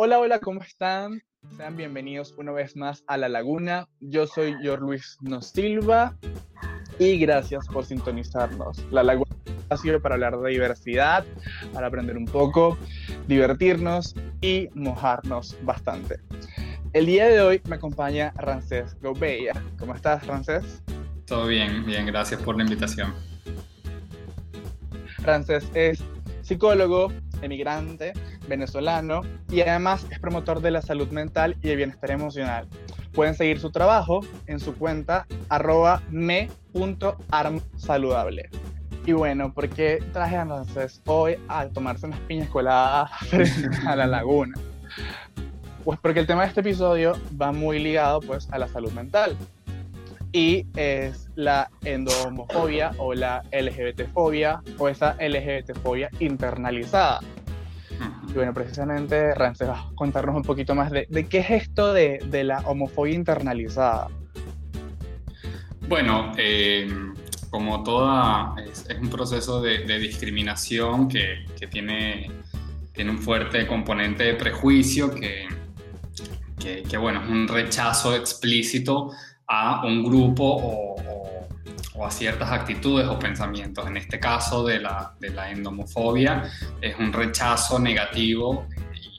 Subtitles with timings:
[0.00, 1.24] Hola, hola, ¿cómo están?
[1.56, 3.88] Sean bienvenidos una vez más a La Laguna.
[3.98, 6.16] Yo soy Yor Luis Nosilva
[7.00, 8.78] y gracias por sintonizarnos.
[8.92, 9.34] La Laguna
[9.70, 11.24] ha sido para hablar de diversidad,
[11.72, 12.78] para aprender un poco,
[13.26, 16.20] divertirnos y mojarnos bastante.
[16.92, 19.60] El día de hoy me acompaña Rancés Gouveia.
[19.80, 20.80] ¿Cómo estás, Rancés?
[21.26, 23.12] Todo bien, bien, gracias por la invitación.
[25.24, 25.98] Rancés es
[26.42, 27.12] psicólogo,
[27.42, 28.12] emigrante,
[28.48, 29.20] venezolano
[29.50, 32.68] y además es promotor de la salud mental y el bienestar emocional.
[33.12, 38.50] Pueden seguir su trabajo en su cuenta arroba me.armsaludable.
[39.06, 43.96] Y bueno, ¿por qué traje a Rancés hoy a tomarse unas piñas coladas frente a
[43.96, 44.54] la laguna?
[45.84, 49.34] Pues porque el tema de este episodio va muy ligado pues a la salud mental
[50.32, 57.20] y es la endomofobia o la LGBTfobia o esa LGBTfobia internalizada.
[58.28, 61.92] Y bueno, precisamente Rance va a contarnos un poquito más de, de qué es esto
[61.92, 64.08] de, de, la homofobia internalizada.
[65.88, 66.86] Bueno, eh,
[67.50, 72.30] como toda, es, es, un proceso de, de discriminación que, que, tiene,
[72.92, 75.48] tiene un fuerte componente de prejuicio que,
[76.60, 79.10] que, que, bueno, es un rechazo explícito
[79.48, 83.86] a un grupo o, a ciertas actitudes o pensamientos.
[83.86, 86.48] En este caso de la, de la endomofobia
[86.80, 88.68] es un rechazo negativo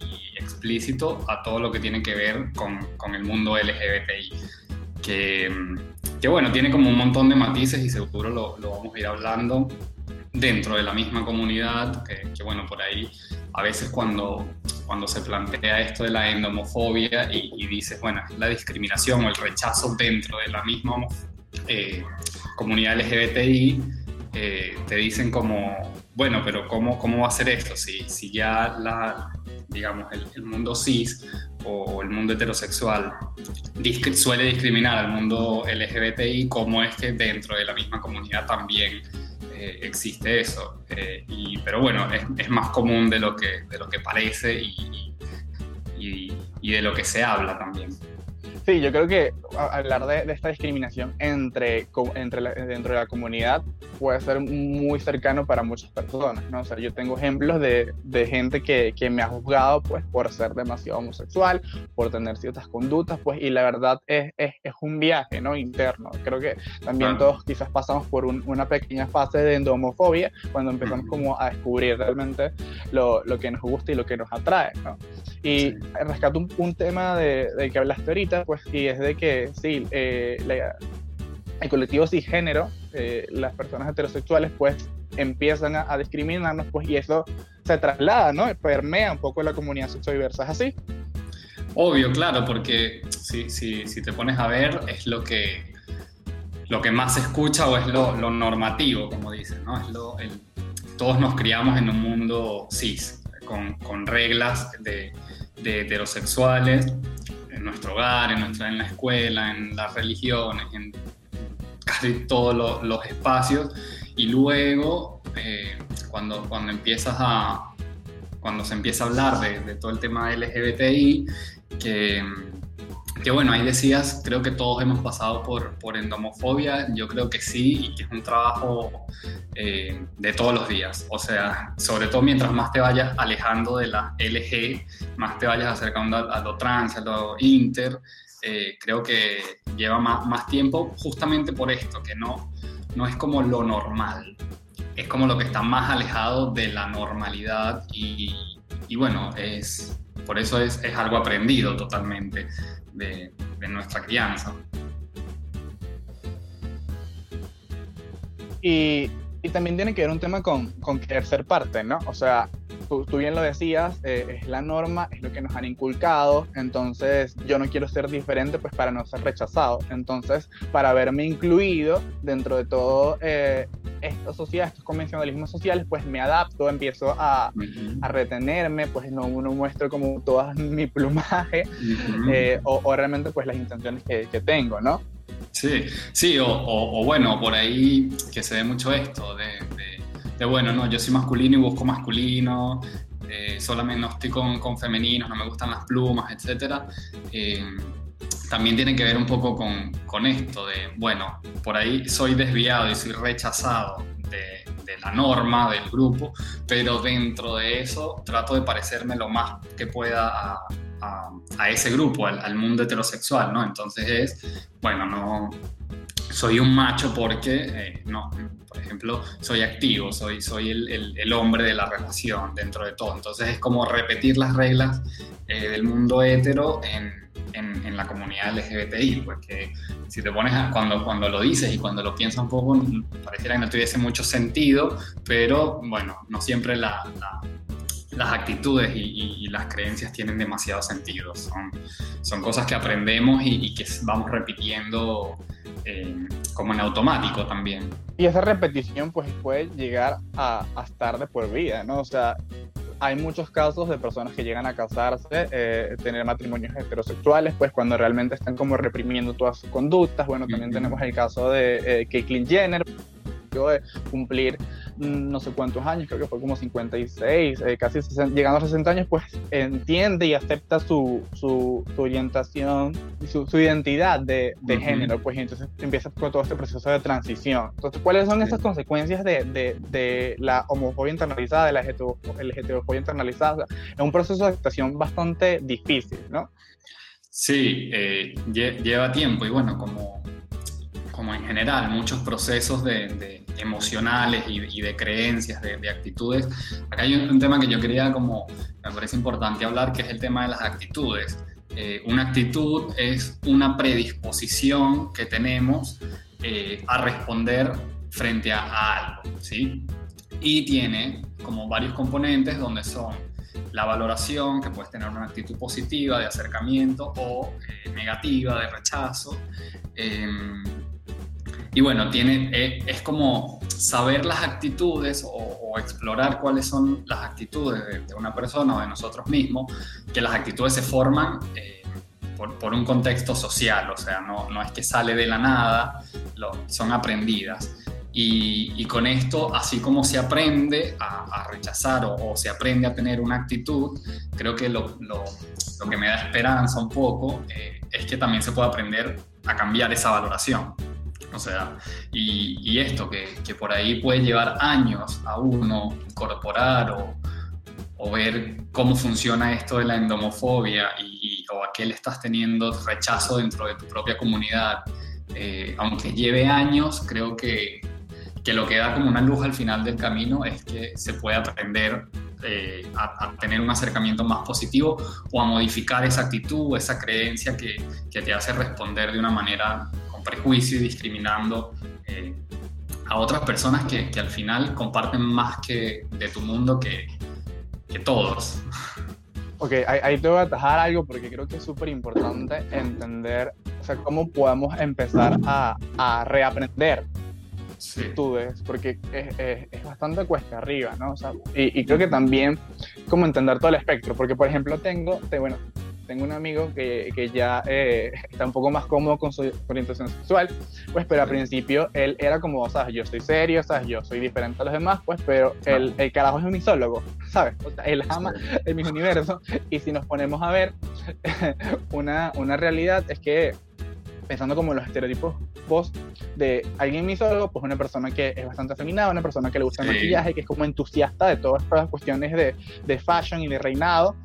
[0.02, 4.32] y explícito a todo lo que tiene que ver con, con el mundo LGBTI.
[5.02, 5.54] Que,
[6.22, 9.08] que, bueno, tiene como un montón de matices y seguro lo, lo vamos a ir
[9.08, 9.68] hablando
[10.32, 13.10] dentro de la misma comunidad, que bueno, por ahí
[13.54, 14.48] a veces cuando,
[14.86, 19.36] cuando se plantea esto de la endomofobia y, y dices, bueno, la discriminación o el
[19.36, 21.08] rechazo dentro de la misma
[21.68, 22.04] eh,
[22.56, 23.82] comunidad LGBTI,
[24.34, 25.76] eh, te dicen como,
[26.14, 27.76] bueno, pero ¿cómo, cómo va a ser esto?
[27.76, 29.32] Si, si ya la,
[29.68, 31.26] digamos, el, mundo cis
[31.66, 33.14] o el mundo heterosexual
[34.14, 39.02] suele discriminar al mundo LGBTI, ¿cómo es que dentro de la misma comunidad también
[39.60, 40.86] eh, existe eso.
[40.90, 45.14] Eh, y, pero bueno, es, más común de lo que, de lo que parece y,
[45.98, 47.90] y, de lo que se habla también.
[48.70, 53.08] Sí, yo creo que hablar de, de esta discriminación entre, entre la, dentro de la
[53.08, 53.64] comunidad
[53.98, 56.62] puede ser muy cercano para muchas personas, ¿no?
[56.62, 60.32] O sea, yo tengo ejemplos de, de gente que, que, me ha juzgado, pues, por
[60.32, 61.64] ser demasiado homosexual,
[61.96, 65.56] por tener ciertas conductas, pues, y la verdad es, es, es un viaje, ¿no?
[65.56, 66.12] Interno.
[66.24, 66.56] Creo que
[66.86, 67.32] también claro.
[67.32, 71.98] todos quizás pasamos por un, una pequeña fase de endomofobia cuando empezamos como a descubrir
[71.98, 72.52] realmente
[72.92, 74.96] lo, lo que nos gusta y lo que nos atrae, ¿no?
[75.42, 75.78] Y sí.
[76.06, 79.88] rescato un, un tema de, de, que hablaste ahorita, pues, y es de que sí,
[79.92, 80.76] eh, la,
[81.62, 87.26] el colectivo cisgénero, eh, las personas heterosexuales, pues empiezan a, discriminarnos, pues, y eso
[87.66, 88.54] se traslada, ¿no?
[88.56, 90.76] Permea un poco la comunidad sexodiversa, ¿es así?
[91.76, 95.74] Obvio, claro, porque si, si, si te pones a ver, es lo que,
[96.68, 99.80] lo que más se escucha o es lo, lo normativo, como dicen, ¿no?
[99.80, 100.32] Es lo, el,
[100.98, 105.14] todos nos criamos en un mundo cis, con, con reglas de,
[105.62, 106.94] de heterosexuales,
[107.60, 110.94] en nuestro hogar, en, nuestra, en la escuela, en las religiones, en
[111.86, 113.74] casi todos los, espacios.
[114.16, 115.78] Y luego, eh,
[116.10, 117.72] cuando, cuando empiezas a,
[118.40, 121.26] cuando se empieza a hablar de, de todo el tema LGBTI,
[121.80, 122.24] que,
[123.24, 127.42] que, bueno, ahí decías, creo que todos hemos pasado por, por endomofobia, yo creo que
[127.42, 129.06] sí, y que es un trabajo
[129.56, 131.06] eh, de todos los días.
[131.10, 135.68] O sea, sobre todo mientras más te vayas alejando de la LG, más te vayas
[135.68, 138.00] acercando a, a lo trans, a lo inter,
[138.42, 142.54] eh, creo que lleva más, más, tiempo justamente por esto, que no,
[142.96, 144.38] no es como lo normal,
[144.96, 148.34] es como lo que está más alejado de la normalidad y,
[148.88, 152.48] y bueno, es, por eso es, es algo aprendido totalmente
[152.94, 154.54] de, de, nuestra crianza.
[158.62, 159.10] Y,
[159.42, 162.00] y, también tiene que ver un tema con, con querer ser parte, ¿no?
[162.06, 162.50] O sea,
[162.90, 166.48] tú, tú bien lo decías, eh, es la norma, es lo que nos han inculcado,
[166.56, 172.02] entonces yo no quiero ser diferente pues para no ser rechazado, entonces para verme incluido
[172.24, 173.68] dentro de todo eh,
[174.02, 178.00] esta sociedad, estos convencionalismos sociales, pues me adapto, empiezo a, uh -huh.
[178.02, 182.34] a retenerme, pues no, no, muestro como todo mi plumaje uh -huh.
[182.34, 185.02] eh, o, o, realmente pues las intenciones que, que tengo, ¿no?
[185.52, 189.46] Sí, sí, o, o, o, bueno, por ahí que se ve mucho esto de,
[189.76, 189.89] de
[190.40, 192.80] de bueno, no, yo soy masculino y busco masculino,
[193.28, 196.76] eh, solamente no estoy con, con, femeninos, no me gustan las plumas, etc.
[197.34, 197.62] Eh,
[198.50, 202.90] también tiene que ver un poco con, con, esto de, bueno, por ahí soy desviado
[202.90, 204.66] y soy rechazado de,
[205.02, 206.34] la norma del grupo,
[206.68, 210.60] pero dentro de eso trato de parecerme lo más que pueda
[211.00, 213.64] a, ese grupo, al, mundo heterosexual, ¿no?
[213.64, 215.52] Entonces es, bueno, no
[216.32, 218.30] soy un macho porque, eh, no,
[218.68, 223.16] por ejemplo, soy activo, soy, soy el, el, hombre de la relación dentro de todo.
[223.16, 225.02] Entonces es como repetir las reglas
[225.48, 229.74] eh, del mundo hetero en, en, la comunidad LGBTI, porque
[230.08, 232.82] si te pones cuando, cuando lo dices y cuando lo piensas un poco,
[233.24, 237.04] pareciera que no tuviese mucho sentido, pero bueno, no siempre la,
[238.20, 241.34] las actitudes y, las creencias tienen demasiado sentido.
[241.34, 241.72] Son,
[242.22, 245.38] son cosas que aprendemos y, que vamos repitiendo
[245.86, 247.90] eh, como en automático también.
[248.18, 252.02] Y esa repetición pues puede llegar a, a, estar de por vida, ¿no?
[252.02, 252.36] O sea,
[253.00, 257.98] hay muchos casos de personas que llegan a casarse, eh, tener matrimonios heterosexuales, pues cuando
[257.98, 260.28] realmente están como reprimiendo todas sus conductas.
[260.28, 262.84] Bueno, también tenemos el caso de eh, Caitlyn Jenner,
[263.50, 264.58] de cumplir
[264.98, 268.00] mm, no sé cuántos años, creo que fue como 56, eh, casi
[268.34, 272.94] llegando a 60 años, pues entiende y acepta su, su, orientación,
[273.28, 277.00] su, su identidad de, de género, pues y entonces empieza con todo este proceso de
[277.00, 277.72] transición.
[277.76, 283.66] Entonces, ¿cuáles son esas consecuencias de, de, de, la homofobia internalizada, de la heterofobia internalizada?
[283.94, 286.50] es un proceso de aceptación bastante difícil, ¿no?
[287.30, 290.22] Sí, eh, lleva tiempo y bueno, como
[291.20, 296.48] como en general, muchos procesos de, emocionales y, de creencias, de, actitudes.
[296.90, 298.48] Acá hay un, tema que yo quería como,
[298.82, 301.38] me parece importante hablar, que es el tema de las actitudes.
[301.76, 306.00] Eh, una actitud es una predisposición que tenemos
[306.42, 307.74] eh, a responder
[308.12, 309.86] frente a, algo, ¿sí?
[310.40, 313.14] Y tiene como varios componentes donde son
[313.74, 319.38] la valoración, que puedes tener una actitud positiva de acercamiento o eh, negativa de rechazo.
[321.74, 328.08] Y bueno, tiene, eh, es como saber las actitudes o, explorar cuáles son las actitudes
[328.08, 329.72] de, una persona o de nosotros mismos,
[330.12, 331.84] que las actitudes se forman eh,
[332.36, 336.04] por, un contexto social, o sea, no, no, es que sale de la nada,
[336.68, 337.76] son aprendidas.
[338.12, 343.36] Y, con esto, así como se aprende a, rechazar o, se aprende a tener una
[343.36, 344.00] actitud,
[344.36, 345.24] creo que lo, lo,
[345.80, 349.56] lo que me da esperanza un poco eh, es que también se puede aprender a
[349.56, 350.74] cambiar esa valoración.
[351.34, 351.78] O sea,
[352.12, 357.16] y, esto que, que, por ahí puede llevar años a uno incorporar o,
[358.00, 362.72] o ver cómo funciona esto de la endomofobia y, o a qué le estás teniendo
[362.86, 364.84] rechazo dentro de tu propia comunidad,
[365.36, 367.82] eh, aunque lleve años, creo que,
[368.44, 371.38] que, lo que da como una luz al final del camino es que se puede
[371.38, 372.06] aprender
[372.42, 374.96] eh, a, tener un acercamiento más positivo
[375.34, 377.76] o a modificar esa actitud, esa creencia que,
[378.10, 379.90] que te hace responder de una manera
[380.24, 381.74] prejuicio y discriminando
[382.08, 382.34] eh,
[383.08, 387.08] a otras personas que, que, al final comparten más que de tu mundo que,
[387.88, 388.62] que todos.
[389.58, 393.54] Ok, ahí, ahí, te voy a atajar algo porque creo que es súper importante entender
[393.82, 397.06] o sea, cómo podemos empezar a, a reaprender
[397.78, 398.02] sí.
[398.02, 401.14] actitudes, porque es, es, es, bastante cuesta arriba, ¿no?
[401.14, 402.60] O sea, y, y, creo que también
[403.10, 405.58] como entender todo el espectro, porque por ejemplo tengo, te, bueno,
[406.10, 410.10] tengo un amigo que, que ya eh, está un poco más cómodo con su orientación
[410.10, 410.50] sexual,
[410.92, 414.60] pues, pero al principio él era como, sabes, yo estoy serio, sabes, yo soy diferente
[414.64, 417.54] a los demás, pues, pero el, el carajo es un misólogo, ¿sabes?
[417.64, 418.34] O sea, él ama
[418.66, 419.40] el mismo universo,
[419.70, 420.74] y si nos ponemos a ver,
[421.94, 423.54] una, una realidad es que
[424.28, 425.36] pensando como los estereotipos
[425.68, 425.96] post
[426.36, 429.84] de alguien misólogo, pues una persona que es bastante afeminada, una persona que le gusta
[429.84, 433.60] el maquillaje, que es como entusiasta de todas estas cuestiones de, de fashion y de
[433.60, 434.16] reinado,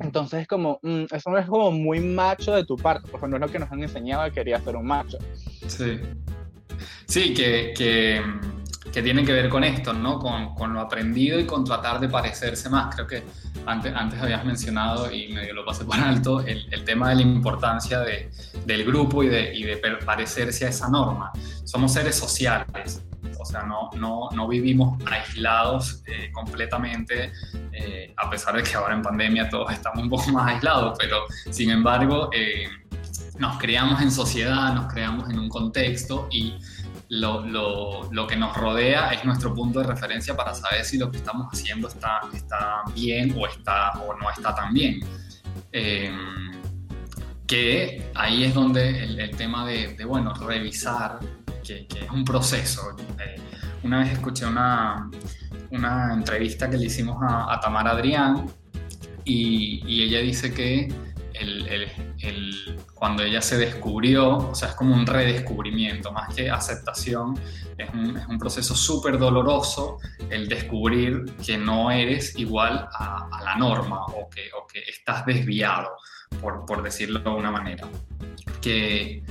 [0.00, 3.36] entonces es como, mm, eso no es como muy macho de tu parte, porque no
[3.36, 5.18] es lo que nos han enseñado que quería ser un macho.
[5.66, 6.00] Sí.
[7.06, 8.22] Sí, que, que,
[8.92, 10.18] que tiene que ver con esto, ¿no?
[10.18, 12.94] Con, con, lo aprendido y con tratar de parecerse más.
[12.94, 13.22] Creo que
[13.66, 17.22] antes, antes habías mencionado, y medio lo pasé por alto, el, el tema de la
[17.22, 18.30] importancia de,
[18.64, 21.32] del grupo y de, y de parecerse a esa norma.
[21.64, 23.02] Somos seres sociales
[23.40, 27.32] o sea, no, no, no vivimos aislados eh, completamente,
[27.72, 31.24] eh, a pesar de que ahora en pandemia todos estamos un poco más aislados, pero
[31.50, 32.68] sin embargo eh,
[33.38, 36.58] nos creamos en sociedad, nos creamos en un contexto y
[37.08, 41.10] lo, lo, lo, que nos rodea es nuestro punto de referencia para saber si lo
[41.10, 45.00] que estamos haciendo está, está bien o, está, o no está tan bien.
[47.48, 51.18] que ahí es donde el, tema de, de, bueno, revisar
[51.70, 52.96] que, que es un proceso.
[53.18, 53.36] Eh,
[53.82, 55.08] una vez escuché una,
[55.70, 58.46] una, entrevista que le hicimos a, a Tamara Adrián
[59.24, 60.92] y, y, ella dice que
[62.94, 67.38] cuando ella se descubrió, o sea, es como un redescubrimiento, más que aceptación,
[67.78, 69.98] es un, proceso súper doloroso
[70.28, 75.88] el descubrir que no eres igual a, la norma o que, o que estás desviado,
[76.42, 77.88] por, por decirlo de una manera.
[78.60, 79.22] Que,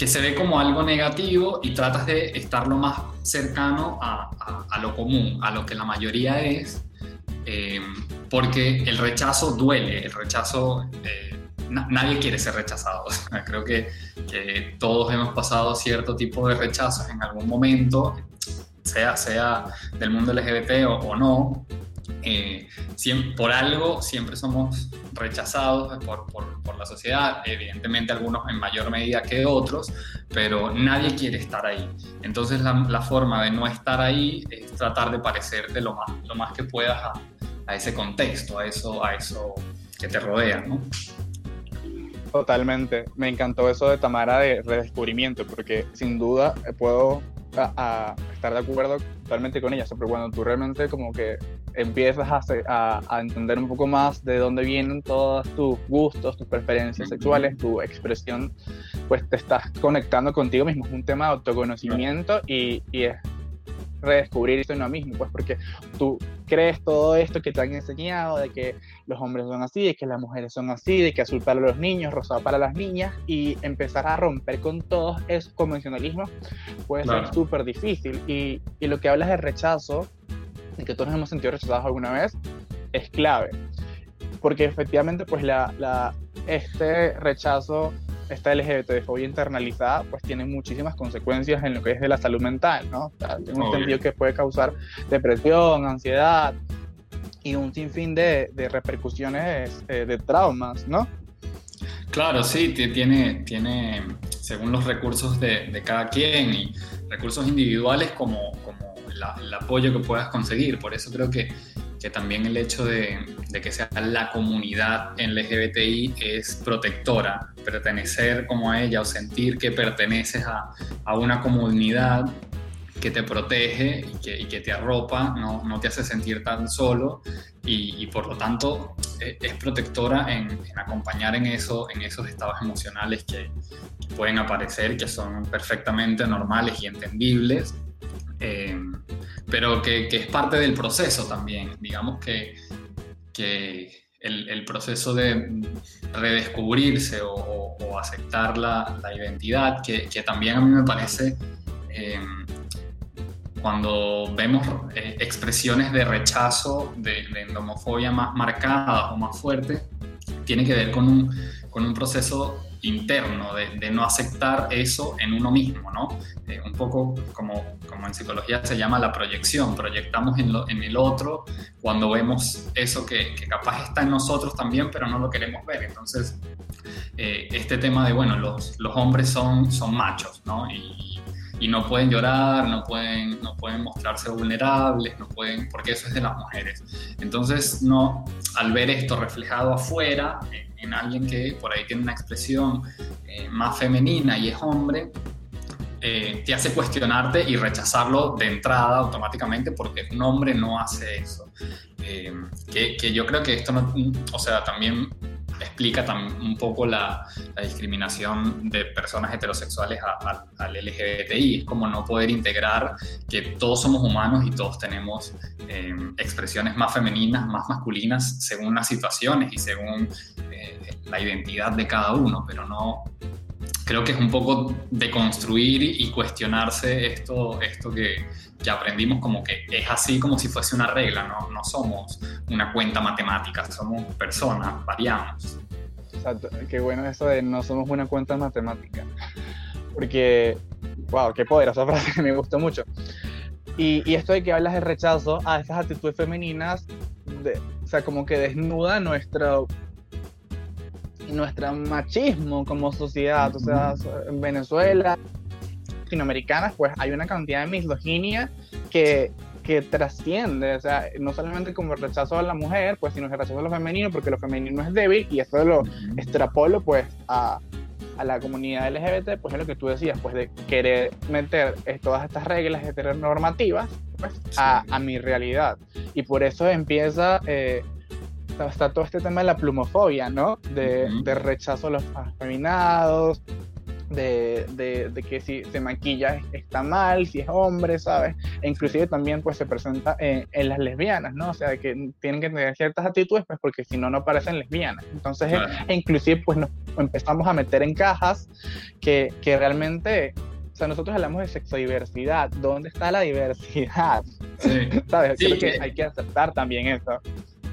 [0.00, 4.30] que se ve como algo negativo y tratas de estar lo más cercano a,
[4.70, 6.82] a, lo común, a lo que la mayoría es,
[7.44, 7.82] eh,
[8.30, 11.38] porque el rechazo duele, el rechazo, eh,
[11.68, 13.04] nadie quiere ser rechazado.
[13.44, 13.90] Creo que,
[14.26, 18.16] que, todos hemos pasado cierto tipo de rechazos en algún momento,
[18.82, 19.66] sea, sea
[19.98, 21.66] del mundo LGBT o, o no,
[22.22, 22.68] eh,
[23.36, 29.44] por algo siempre somos rechazados por, por, la sociedad, evidentemente algunos en mayor medida que
[29.44, 29.92] otros,
[30.28, 31.88] pero nadie quiere estar ahí.
[32.22, 36.34] Entonces la, la forma de no estar ahí es tratar de parecerte lo más, lo
[36.34, 37.12] más que puedas a,
[37.66, 39.54] a ese contexto, a eso, a eso
[39.98, 40.80] que te rodea, ¿no?
[42.32, 43.04] Totalmente.
[43.16, 47.22] Me encantó eso de Tamara de redescubrimiento, porque sin duda puedo
[47.56, 49.84] a, estar de acuerdo totalmente con ella.
[49.88, 51.38] pero cuando tú realmente como que
[51.74, 52.28] empiezas
[52.68, 57.56] a, a, entender un poco más de dónde vienen todos tus gustos, tus preferencias sexuales,
[57.56, 58.52] tu expresión,
[59.08, 60.86] pues te estás conectando contigo mismo.
[60.86, 63.16] Es un tema de autoconocimiento y, y es
[64.00, 65.58] redescubrir eso en uno mismo, pues porque
[65.98, 69.94] tú crees todo esto que te han enseñado, de que los hombres son así, de
[69.94, 73.14] que las mujeres son así, de que azul para los niños, rosado para las niñas,
[73.26, 76.30] y empezar a romper con todos esos convencionalismos
[76.86, 78.20] puede ser súper difícil.
[78.26, 80.08] Y, y, lo que hablas de rechazo,
[80.80, 82.36] de que todos nos hemos sentido rechazados alguna vez,
[82.92, 83.50] es clave.
[84.40, 86.14] Porque efectivamente, pues la, la,
[86.46, 87.92] este rechazo
[88.30, 92.88] esta LGBTfobia internalizada pues tiene muchísimas consecuencias en lo que es de la salud mental,
[92.88, 93.12] ¿no?
[93.44, 94.72] tengo entendido que puede causar
[95.08, 96.54] depresión, ansiedad
[97.42, 101.08] y un sinfín de, de repercusiones eh, de traumas, ¿no?
[102.10, 106.74] Claro, sí, tiene, tiene según los recursos de, de cada quien y
[107.08, 108.89] recursos individuales como, como
[109.40, 110.78] el apoyo que puedas conseguir.
[110.78, 111.48] Por eso creo que
[112.00, 113.18] que también el hecho de,
[113.62, 119.70] que sea la comunidad en LGBTI es protectora, pertenecer como a ella o sentir que
[119.70, 120.72] perteneces a,
[121.14, 122.24] una comunidad
[123.00, 127.22] que te protege y que, te arropa, no, no, te hace sentir tan solo
[127.64, 133.24] y, por lo tanto e, es, protectora en, acompañar en, eso, en esos estados emocionales
[133.24, 133.50] que,
[134.16, 137.74] pueden aparecer, que son perfectamente normales y entendibles.
[138.40, 138.76] Eh,
[139.50, 141.76] pero que, es parte del proceso también.
[141.80, 142.54] Digamos que,
[143.32, 145.62] que el, proceso de
[146.12, 151.36] redescubrirse o, aceptar la, identidad, que, también a mí me parece,
[151.90, 152.46] em,
[153.60, 159.82] cuando vemos eh, expresiones de rechazo, de, de, homofobia más marcadas o más fuertes,
[160.44, 161.30] tiene que ver con un,
[161.68, 166.08] con un proceso interno, de, no aceptar eso en uno mismo, ¿no?
[166.46, 170.82] Eh, un poco como, como en psicología se llama la proyección, proyectamos en, lo, en
[170.82, 171.44] el otro
[171.80, 175.84] cuando vemos eso que, capaz está en nosotros también, pero no lo queremos ver.
[175.84, 176.38] Entonces,
[177.16, 180.70] eh, este tema de, bueno, los, los hombres son, son machos, ¿no?
[180.70, 181.18] Y,
[181.68, 186.22] no pueden llorar, no pueden, no pueden mostrarse vulnerables, no pueden, porque eso es de
[186.22, 186.82] las mujeres.
[187.20, 188.24] Entonces, no,
[188.56, 190.40] al ver esto reflejado afuera,
[190.80, 192.82] en alguien que por ahí tiene una expresión
[193.26, 195.12] eh, más femenina y es hombre,
[196.00, 201.52] eh, te hace cuestionarte y rechazarlo de entrada automáticamente porque un hombre no hace eso.
[202.02, 202.32] Eh,
[202.72, 203.92] que, que, yo creo que esto no,
[204.32, 205.10] o sea, también
[205.60, 206.04] explica
[206.40, 207.26] un poco la,
[207.62, 210.00] discriminación de personas heterosexuales
[210.58, 211.58] al LGBTI.
[211.58, 212.96] Es como no poder integrar
[213.28, 215.34] que todos somos humanos y todos tenemos
[215.68, 220.08] eh, expresiones más femeninas, más masculinas, según las situaciones y según
[220.50, 223.04] eh, la identidad de cada uno, pero no...
[223.90, 228.24] Creo que es un poco de construir y cuestionarse esto, esto que,
[228.62, 232.72] que aprendimos como que es así como si fuese una regla, no, no somos una
[232.72, 235.58] cuenta matemática, somos personas, variamos.
[236.12, 239.04] Exacto, qué bueno eso de no somos una cuenta matemática,
[239.92, 240.56] porque,
[241.10, 242.84] wow, qué poderosa frase, me gustó mucho.
[243.76, 246.86] Y, y, esto de que hablas de rechazo a esas actitudes femeninas,
[247.42, 249.66] de, o sea, como que desnuda nuestro
[251.32, 253.94] nuestro machismo como sociedad, o sea,
[254.28, 255.18] en Venezuela
[256.04, 258.50] latinoamericanas, pues hay una cantidad de misoginia
[258.90, 259.32] que,
[259.62, 263.32] que trasciende, o sea, no solamente como el rechazo a la mujer, pues, sino el
[263.32, 265.84] rechazo a lo femenino, porque lo femenino es débil, y esto lo
[266.16, 267.60] extrapolo, pues, a,
[268.18, 272.24] a la comunidad LGBT, pues es lo que tú decías, pues de querer meter todas
[272.24, 275.78] estas reglas heteronormativas pues, a, a, mi realidad.
[276.12, 277.82] Y por eso empieza eh,
[278.68, 280.58] está, todo este tema de la plumofobia, ¿no?
[280.74, 283.42] De, de rechazo a los afeminados,
[284.10, 288.34] de, de, que si se maquilla está mal, si es hombre, ¿sabes?
[288.60, 291.50] E inclusive también pues se presenta en, las lesbianas, ¿no?
[291.50, 295.04] O sea, que tienen que tener ciertas actitudes pues porque si no, no parecen lesbianas.
[295.12, 295.52] Entonces,
[295.86, 298.48] e inclusive pues nos empezamos a meter en cajas
[299.00, 300.34] que, que realmente
[300.72, 302.50] o sea, nosotros hablamos de sexodiversidad.
[302.50, 304.24] ¿Dónde está la diversidad?
[304.58, 304.88] Sí.
[305.08, 305.38] ¿Sabes?
[305.38, 307.20] Creo que hay que aceptar también eso.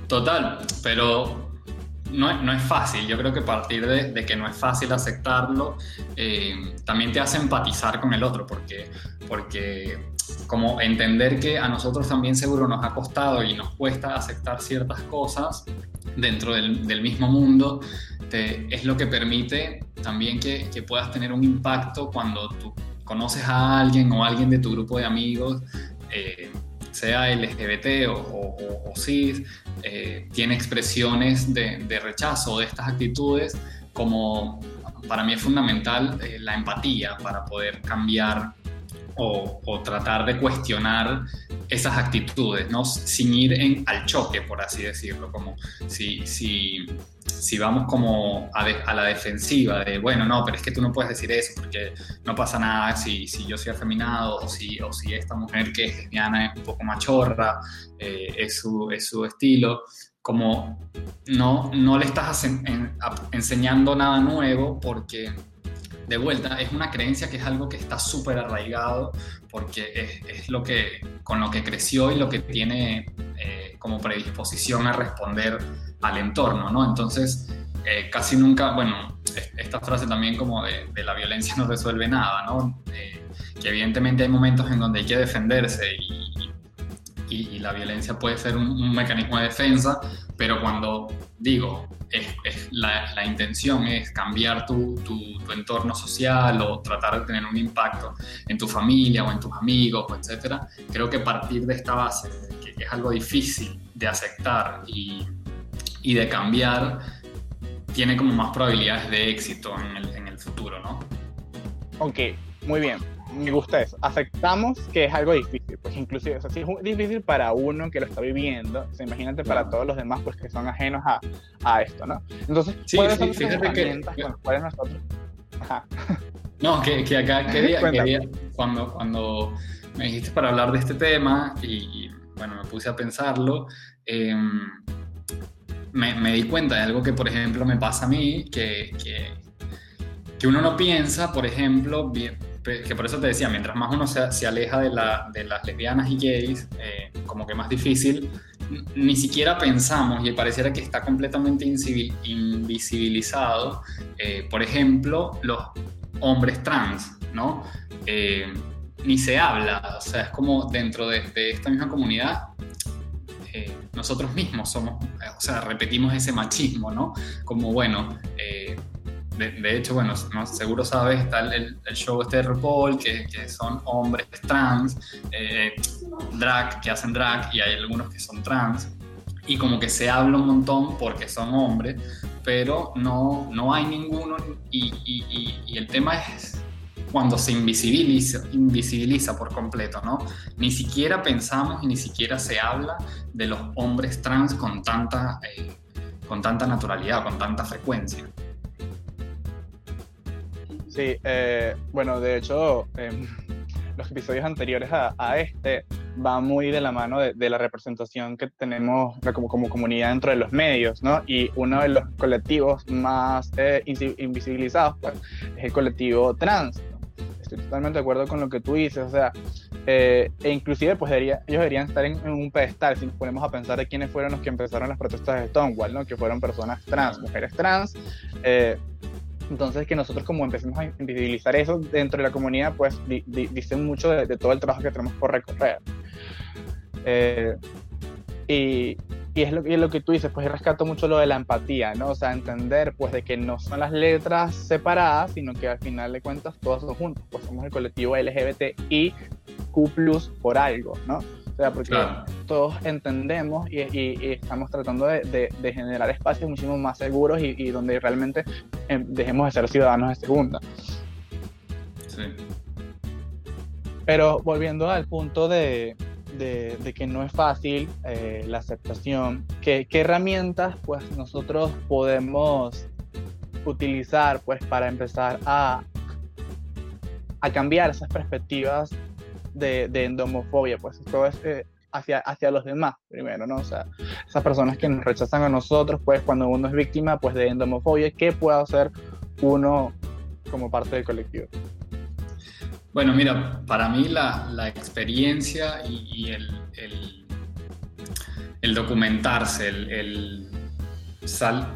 [0.08, 1.52] Total, pero
[2.12, 3.06] no, no, es fácil.
[3.08, 5.78] Yo creo que partir de, que no es fácil aceptarlo,
[6.16, 8.90] eh, también te hace empatizar con el otro, porque,
[9.28, 9.98] porque
[10.46, 15.02] como entender que a nosotros también seguro nos ha costado y nos cuesta aceptar ciertas
[15.04, 15.66] cosas
[16.16, 17.82] dentro del, mismo mundo,
[18.32, 22.74] es lo que permite también que, que puedas tener un impacto cuando tú
[23.04, 25.64] conoces a alguien o alguien de tu grupo de amigos.
[26.12, 26.52] Eh,
[26.98, 29.44] sea LGBT o, o, cis,
[29.84, 33.58] eh, tiene expresiones de, rechazo de estas actitudes,
[33.94, 34.60] como
[35.08, 38.54] para mí es fundamental eh, la empatía para poder cambiar
[39.18, 41.26] o, tratar de cuestionar
[41.70, 42.84] esas actitudes, ¿no?
[42.86, 45.56] sin ir al choque, por así decirlo, como
[45.88, 46.86] si, si,
[47.26, 51.10] si vamos como a, la defensiva de, bueno, no, pero es que tú no puedes
[51.10, 51.94] decir eso porque
[52.26, 55.86] no pasa nada si, si yo soy afeminado o si, o si esta mujer que
[55.86, 57.60] es lesbiana es un poco machorra,
[58.00, 59.84] eh, es, su, es su estilo,
[60.22, 60.92] como
[61.28, 62.46] no, no le estás
[63.32, 65.34] enseñando nada nuevo porque
[66.08, 69.12] de vuelta, es una creencia que es algo que está súper arraigado
[69.52, 73.06] porque es, lo que, con lo que creció y lo que tiene
[73.38, 75.58] eh, como predisposición a responder
[76.02, 76.86] al entorno, ¿no?
[76.86, 77.50] Entonces,
[77.86, 79.20] eh, casi nunca, bueno,
[79.58, 82.82] esta frase también como de, la violencia no resuelve nada, ¿no?
[82.94, 83.22] Eh,
[83.62, 85.98] que evidentemente hay momentos en donde hay que defenderse
[87.30, 90.00] y, la violencia puede ser un, mecanismo de defensa,
[90.38, 97.20] pero cuando digo, es, la, la, intención es cambiar tu, tu, entorno social o tratar
[97.20, 98.14] de tener un impacto
[98.48, 102.30] en tu familia o en tus amigos, etcétera, creo que partir de esta base,
[102.64, 105.26] que, es algo difícil de aceptar y,
[106.02, 107.00] y, de cambiar,
[107.94, 111.00] tiene como más probabilidades de éxito en el, en el futuro, ¿no?
[112.00, 112.20] Ok,
[112.65, 113.98] muy bien me gusta eso.
[114.02, 118.00] Aceptamos que es algo difícil, pues inclusive, o sea, si es difícil para uno que
[118.00, 121.20] lo está viviendo, o imagínate para todos los demás, pues que son ajenos a,
[121.63, 122.22] a esto, ¿no?
[122.48, 124.98] Entonces, ¿cuáles son las herramientas que, con las cuales nosotros...
[125.60, 125.86] Ajá.
[126.60, 128.20] No, que, que acá quería, quería,
[128.56, 129.54] cuando, cuando
[129.96, 133.68] me dijiste para hablar de este tema y, bueno, me puse a pensarlo,
[134.06, 134.62] em,
[135.92, 139.34] me, me, di cuenta de algo que, por ejemplo, me pasa a mí, que, que,
[140.40, 142.38] que uno no piensa, por ejemplo, bien,
[142.86, 145.65] que por eso te decía, mientras más uno se, se aleja de, la, de, las
[145.65, 148.30] lesbianas y gays, eh, como que más difícil,
[148.95, 153.82] ni siquiera pensamos y pareciera que está completamente invisibilizado,
[154.17, 155.60] eh, por ejemplo, los
[156.19, 157.63] hombres trans, ¿no?
[158.06, 158.53] Eh,
[159.06, 162.49] ni se habla, o sea, es como dentro de, de esta misma comunidad
[163.97, 167.13] nosotros mismos somos, o sea, repetimos ese machismo, ¿no?
[167.43, 168.17] Como, bueno,
[169.38, 174.28] de, hecho, bueno, seguro sabes, está el, show este de RuPaul, que, que son hombres
[174.45, 174.97] trans,
[175.32, 175.73] eh,
[176.34, 178.89] drag, que hacen drag, y hay algunos que son trans,
[179.45, 182.02] y como que se habla un montón porque son hombres,
[182.43, 184.38] pero no, no hay ninguno,
[184.71, 186.58] y el tema es
[187.12, 190.19] cuando se invisibiliza, invisibiliza por completo, ¿no?
[190.58, 192.97] Ni siquiera pensamos y ni siquiera se habla
[193.34, 195.78] de los hombres trans con tanta, eh,
[196.28, 198.26] con tanta naturalidad, con tanta frecuencia.
[200.98, 203.28] Sí, eh, bueno, de hecho, em,
[203.98, 209.16] los episodios anteriores a, este van muy de la mano de, la representación que tenemos
[209.32, 211.22] como, como, comunidad dentro de los medios, ¿no?
[211.28, 215.14] Y uno de los colectivos más eh, invisibilizados pues,
[215.56, 216.82] es el colectivo trans.
[217.44, 219.32] Estoy totalmente de acuerdo con lo que tú dices, o sea,
[219.86, 223.78] eh, e inclusive pues ellos deberían estar en, un pedestal si nos ponemos a pensar
[223.78, 226.06] de quiénes fueron los que empezaron las protestas de Stonewall, ¿no?
[226.06, 227.94] Que fueron personas trans, mujeres trans,
[229.50, 234.10] entonces, que nosotros como empecemos a invisibilizar eso dentro de la comunidad, pues dicen mucho
[234.10, 235.80] de, todo el trabajo que tenemos por recorrer.
[237.06, 237.56] Eh,
[238.48, 238.98] y,
[239.34, 241.36] y, es lo, y, es lo, que tú dices, pues rescato mucho lo de la
[241.36, 242.10] empatía, ¿no?
[242.10, 246.12] O sea, entender pues de que no son las letras separadas, sino que al final
[246.12, 249.14] de cuentas todos son juntos, pues somos el colectivo LGBTIQ+,
[250.42, 251.20] por algo, ¿no?
[251.58, 251.96] O sea, porque
[252.46, 253.80] todos entendemos y,
[254.32, 258.46] estamos tratando de, generar espacios muchísimo más seguros y, donde realmente
[258.88, 260.60] em, dejemos de ser ciudadanos de segunda.
[262.08, 262.22] Sí.
[264.06, 265.96] Pero volviendo al punto de,
[266.38, 272.88] de, que no es fácil eh, la aceptación, ¿qué, ¿qué, herramientas pues nosotros podemos
[273.65, 275.82] utilizar pues para empezar a,
[277.41, 278.91] a cambiar esas perspectivas
[279.58, 280.78] de, endomofobia?
[280.78, 283.58] Pues esto es eh, hacia, hacia los demás primero, ¿no?
[283.58, 283.86] O sea,
[284.28, 288.12] esas personas que nos rechazan a nosotros, pues cuando uno es víctima pues de endomofobia,
[288.12, 288.91] ¿qué puede hacer
[289.41, 289.93] uno
[290.50, 291.48] como parte del colectivo?
[292.93, 296.50] Bueno, mira, para mí la, la experiencia y, el,
[298.62, 300.50] el, documentarse, el,
[301.28, 301.76] sal,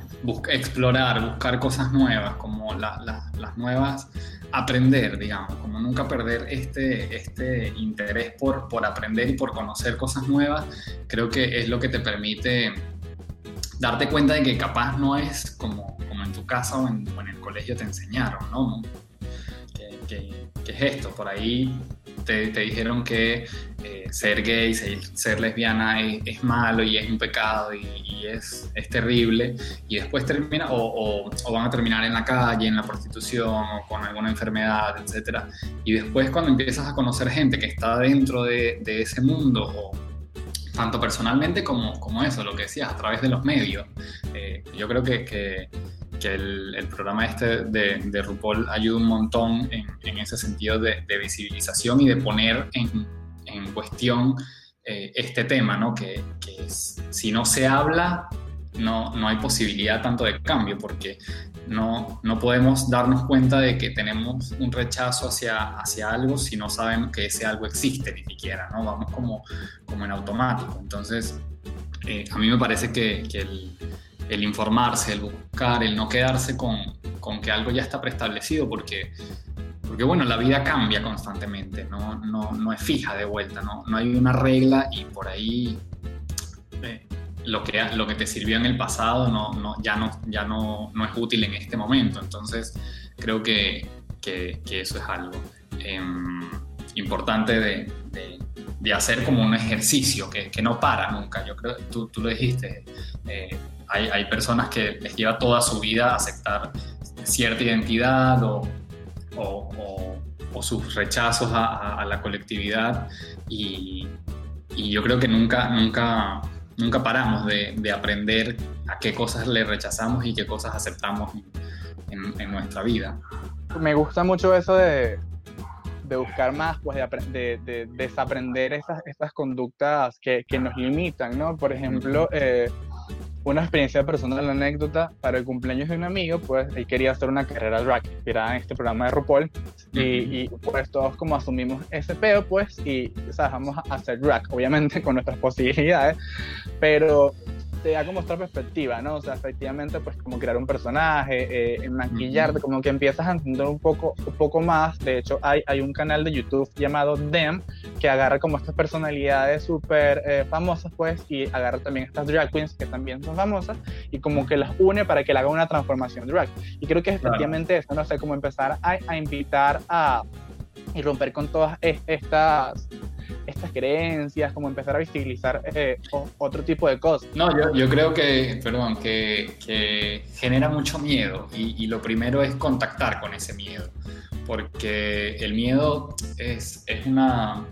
[0.50, 4.08] explorar, buscar cosas nuevas, como las nuevas,
[4.52, 10.28] aprender, digamos, como nunca perder este, este interés por, por aprender y por conocer cosas
[10.28, 10.66] nuevas,
[11.08, 12.74] creo que es lo que te permite
[13.80, 17.22] darte cuenta de que capaz no es como, como en tu casa o en, o
[17.22, 18.82] en el colegio te enseñaron, ¿no?
[20.66, 21.10] ¿Qué, es esto?
[21.12, 21.74] Por ahí
[22.26, 23.46] te, dijeron que
[23.84, 29.56] eh, ser gay, ser, lesbiana es, malo y es un pecado y, es, es, terrible
[29.88, 34.04] y después termina o, van a terminar en la calle, en la prostitución o con
[34.04, 35.40] alguna enfermedad, etc.
[35.84, 39.92] Y después cuando empiezas a conocer gente que está dentro de, ese mundo o
[40.76, 43.88] tanto personalmente como, como eso, lo que decías, a través de los medios.
[44.34, 45.70] Eh, yo creo que
[46.22, 51.04] que el, programa este de, de, RuPaul ayuda un montón en, en ese sentido de,
[51.08, 53.08] de, visibilización y de poner en,
[53.46, 54.36] en cuestión
[54.86, 55.94] eh, este tema, ¿no?
[55.96, 58.30] Que, que si no se habla,
[58.78, 61.18] no, no hay posibilidad tanto de cambio, porque
[61.68, 66.70] no, no podemos darnos cuenta de que tenemos un rechazo hacia, hacia algo si no
[66.70, 68.84] sabemos que ese algo existe ni siquiera, ¿no?
[68.86, 69.44] Vamos como,
[69.86, 70.78] como en automático.
[70.80, 71.40] Entonces,
[72.08, 73.78] eh, a mí me parece que, que el,
[74.32, 76.78] el informarse, el buscar, el no quedarse con,
[77.20, 79.12] con, que algo ya está preestablecido, porque,
[79.86, 83.98] porque bueno, la vida cambia constantemente, no, no, no es fija de vuelta, no, no
[83.98, 85.78] hay una regla y por ahí
[86.82, 87.06] eh,
[87.44, 90.92] lo, que, lo que te sirvió en el pasado no, no, ya, no, ya no,
[90.94, 92.22] no es útil en este momento.
[92.22, 92.74] Entonces,
[93.18, 93.86] creo que,
[94.22, 95.42] que, eso es algo
[95.80, 96.40] em,
[96.96, 97.92] importante de,
[98.80, 101.46] de, hacer como un ejercicio que, que, no para nunca.
[101.46, 102.86] Yo creo, tú, tú lo dijiste,
[103.28, 103.50] eh,
[103.92, 106.72] hay, personas que les lleva toda su vida aceptar
[107.24, 108.68] cierta identidad o,
[110.62, 113.08] sus rechazos a, la colectividad
[113.50, 114.08] y,
[114.78, 116.42] yo creo que nunca, nunca,
[116.78, 118.56] nunca paramos de, aprender
[118.88, 121.34] a qué cosas le rechazamos y qué cosas aceptamos
[122.10, 123.20] en, nuestra vida.
[123.80, 125.20] Me gusta mucho eso de,
[126.16, 126.98] buscar más, pues
[127.32, 131.58] de, desaprender esas, esas conductas que, nos limitan, ¿no?
[131.58, 132.30] Por ejemplo,
[133.44, 137.30] una experiencia personal, la anécdota, para el cumpleaños de un amigo, pues él quería hacer
[137.30, 139.52] una carrera drag, inspirada en este programa de RuPaul,
[139.94, 144.44] y, pues todos como asumimos ese pedo, pues, y, o sea, vamos a hacer drag,
[144.52, 146.18] obviamente con nuestras posibilidades,
[146.80, 147.34] pero
[147.82, 149.16] te da como otra perspectiva, ¿no?
[149.16, 153.66] O sea, efectivamente, pues como crear un personaje, eh, maquillarte, como que empiezas a entender
[153.66, 154.98] un poco, un poco más.
[155.00, 157.62] De hecho, hay, hay un canal de YouTube llamado Dem
[158.00, 162.74] que agarra como estas personalidades súper eh, famosas, pues, y agarra también estas drag queens
[162.74, 163.78] que también son famosas
[164.12, 166.50] y como que las une para que le haga una transformación drag.
[166.80, 170.24] Y creo que es efectivamente eso, no sé, cómo empezar a, a invitar a
[170.94, 172.88] y romper con todas estas
[173.46, 176.00] estas creencias, como empezar a visibilizar eh,
[176.38, 177.30] otro tipo de cosas.
[177.36, 182.42] No, yo, yo creo que, perdón, que, que genera mucho miedo y, y, lo primero
[182.44, 183.90] es contactar con ese miedo,
[184.46, 187.66] porque el miedo es, es una,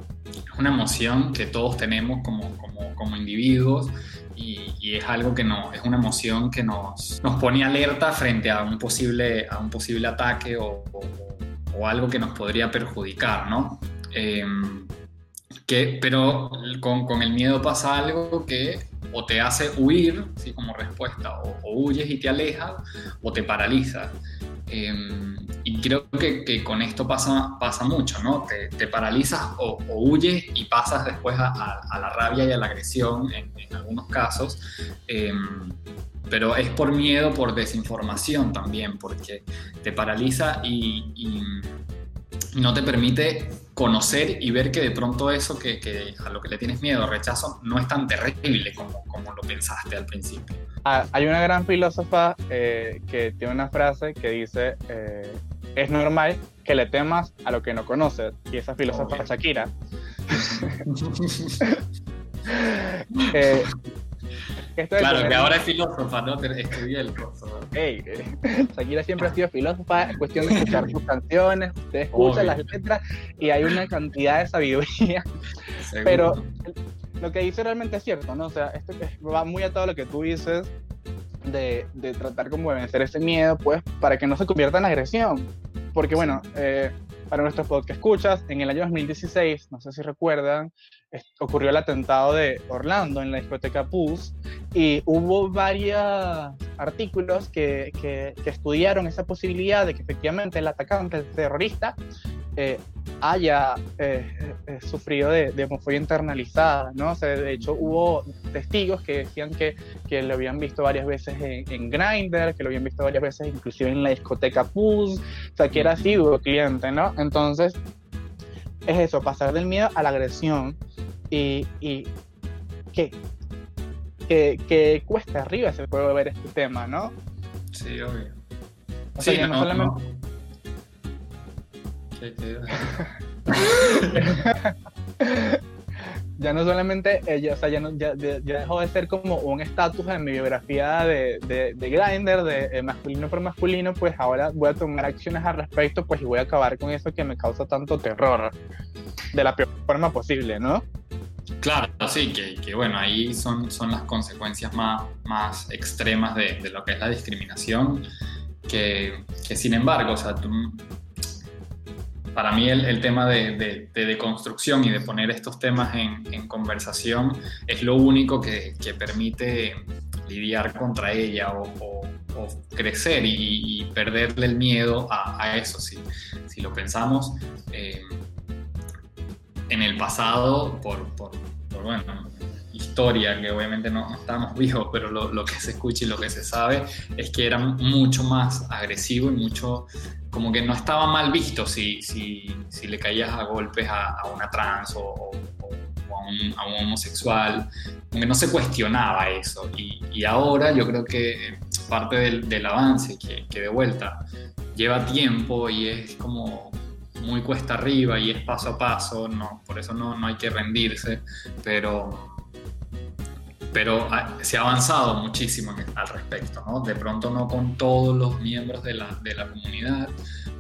[0.58, 3.88] una emoción que todos tenemos como, como, como individuos
[4.36, 8.50] y, y, es algo que no, es una emoción que nos, nos pone alerta frente
[8.50, 11.02] a un posible, a un posible ataque o, o,
[11.78, 13.80] o algo que nos podría perjudicar, ¿no?
[14.14, 14.44] Eh,
[15.66, 18.80] que, pero con, con, el miedo pasa algo que
[19.12, 20.54] o te hace huir, ¿sí?
[20.54, 22.74] como respuesta, o, huyes y te alejas,
[23.22, 24.12] o te paraliza.
[24.68, 28.46] Em, y creo que, que, con esto pasa, pasa mucho, ¿no?
[28.48, 32.68] Te, te paralizas o, huyes y pasas después a, a, la rabia y a la
[32.68, 34.60] agresión en, en algunos casos.
[35.08, 35.72] Em,
[36.30, 39.44] pero es por miedo, por desinformación también, porque
[39.82, 41.44] te paraliza y, y
[42.56, 46.50] no te permite conocer y ver que de pronto eso que, que, a lo que
[46.50, 50.56] le tienes miedo, rechazo, no es tan terrible como, como lo pensaste al principio.
[50.84, 55.34] Ah, hay una gran filósofa eh, que tiene una frase que dice, eh,
[55.76, 59.70] es normal que le temas a lo que no conoces, y esa filósofa es Shakira.
[63.34, 63.64] eh,
[64.88, 66.42] claro, que ahora es filósofa, ¿no?
[66.42, 67.60] Estudié el curso.
[67.74, 72.44] Hey, eh, Shakira siempre ha sido filósofa, es cuestión de escuchar sus canciones, usted escucha
[72.44, 73.02] las letras
[73.40, 75.24] y hay una cantidad de sabiduría
[76.04, 76.44] Pero
[77.22, 78.46] lo que dice realmente es cierto, ¿no?
[78.46, 78.94] O sea, esto
[79.26, 80.70] va muy a todo lo que tú dices
[81.44, 84.86] de, de, tratar como de vencer ese miedo, pues, para que no se convierta en
[84.86, 85.48] agresión.
[85.94, 86.92] Porque, bueno, eh,
[87.30, 90.72] para nuestros podcast escuchas, en el año 2016, no sé si recuerdan,
[91.40, 94.34] ocurrió el atentado de Orlando en la discoteca Pulse
[94.74, 96.00] y hubo varios
[96.78, 101.96] artículos que, que, que, estudiaron esa posibilidad de que efectivamente el atacante, terrorista,
[102.56, 102.80] eh,
[103.22, 107.12] haya eh, eh, sufrido de, de, homofobia internalizada, ¿no?
[107.12, 109.76] O sea, de hecho, hubo testigos que decían que,
[110.08, 113.48] que lo habían visto varias veces en, en Grindr, que lo habían visto varias veces
[113.48, 117.14] inclusive en la discoteca Pulse, o sea, que era así, cliente, ¿no?
[117.18, 117.74] Entonces,
[118.90, 120.76] es eso, pasar del miedo a la agresión
[121.30, 122.08] y, y
[122.92, 123.12] que,
[124.28, 127.14] que, que, cuesta arriba se puede ver este tema, ¿no?
[127.72, 128.34] Sí, obvio.
[129.16, 130.04] O sea, sí, no, no, solamente...
[130.04, 130.20] no.
[136.40, 139.60] ya no solamente ella, o sea, ya, no, ya, ya, dejó de ser como un
[139.60, 144.70] estatus en mi biografía de, de, de de, de, masculino por masculino, pues ahora voy
[144.70, 147.66] a tomar acciones al respecto, pues y voy a acabar con eso que me causa
[147.66, 148.52] tanto terror,
[149.34, 150.82] de la peor forma posible, ¿no?
[151.60, 156.70] Claro, sí, que, que, bueno, ahí son, son las consecuencias más, más extremas de, de
[156.70, 158.04] lo que es la discriminación,
[158.66, 160.50] que, que sin embargo, o sea, tú,
[162.34, 167.38] para mí el, tema de, de, de, deconstrucción y de poner estos temas en, conversación
[167.68, 169.76] es lo único que, que, permite
[170.28, 172.02] lidiar contra ella o,
[172.76, 175.80] crecer y, y, perderle el miedo a, eso.
[175.80, 176.00] Si,
[176.48, 177.34] si, lo pensamos,
[177.74, 178.02] eh,
[179.70, 181.32] en el pasado, por, por,
[181.84, 182.30] bueno,
[183.00, 186.18] historia, que obviamente no, no estamos vivos, pero lo, lo, que se escucha y lo
[186.18, 186.84] que se sabe
[187.16, 189.88] es que era mucho más agresivo y mucho
[190.30, 194.28] como que no estaba mal visto si, si, si le caías a golpes a, a
[194.28, 195.32] una trans o, o,
[196.10, 197.70] o a, un, a, un, homosexual,
[198.10, 199.72] como que no se cuestionaba eso.
[199.78, 201.58] Y, y ahora yo creo que
[201.88, 204.26] parte del, del avance, que, que, de vuelta
[204.76, 206.70] lleva tiempo y es como
[207.22, 210.50] muy cuesta arriba y es paso a paso, no, por eso no, no hay que
[210.50, 211.22] rendirse,
[211.64, 212.39] pero
[213.74, 214.08] pero
[214.42, 216.82] se ha avanzado muchísimo al respecto, ¿no?
[216.82, 220.10] De pronto no con todos los miembros de la, de la comunidad,